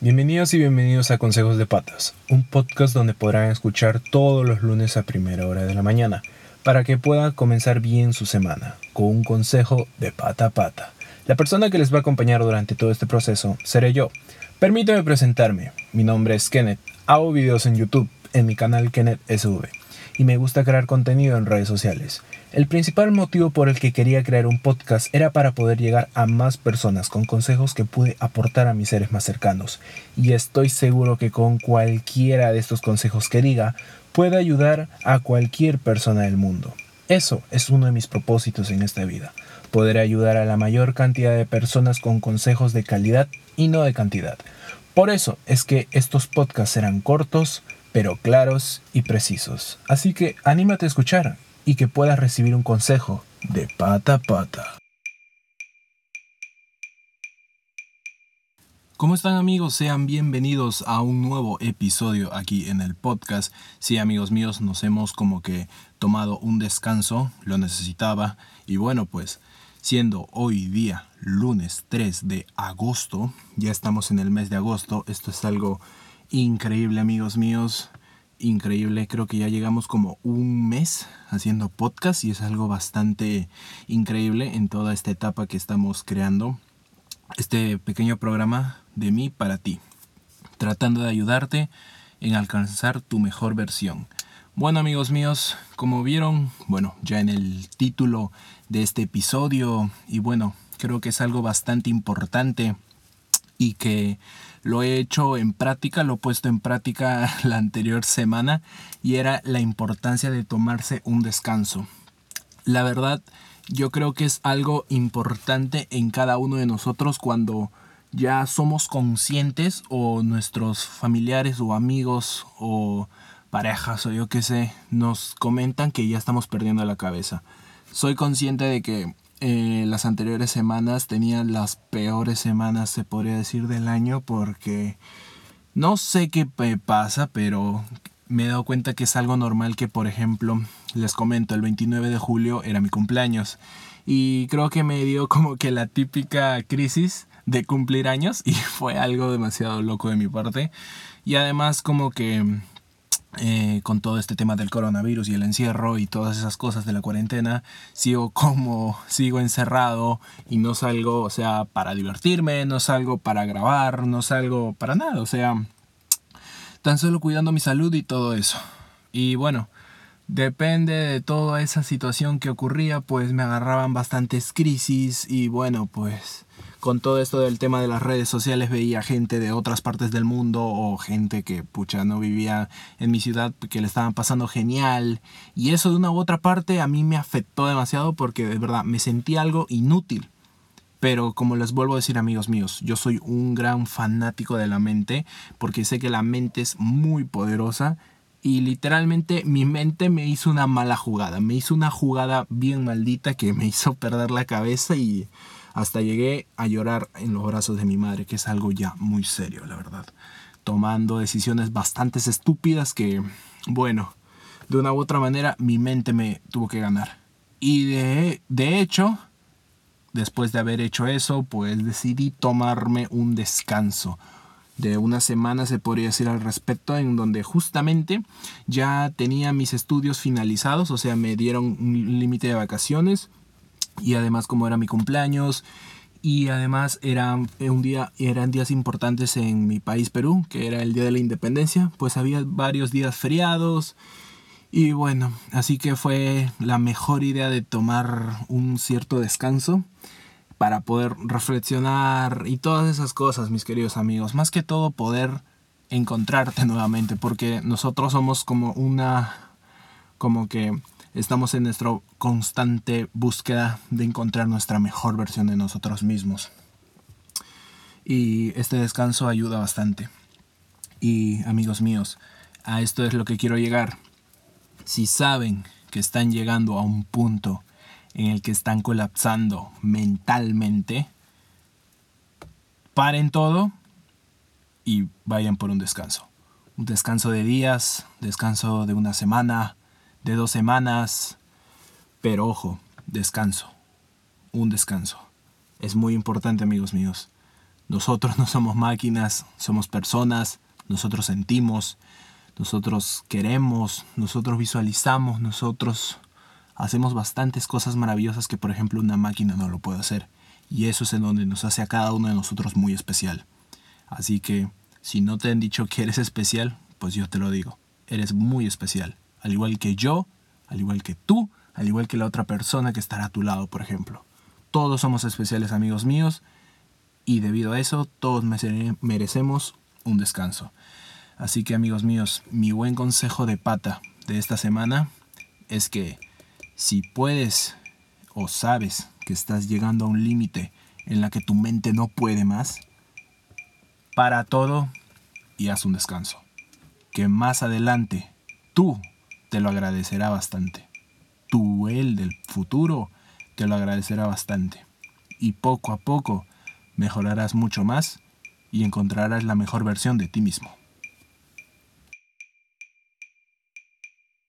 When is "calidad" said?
42.84-43.28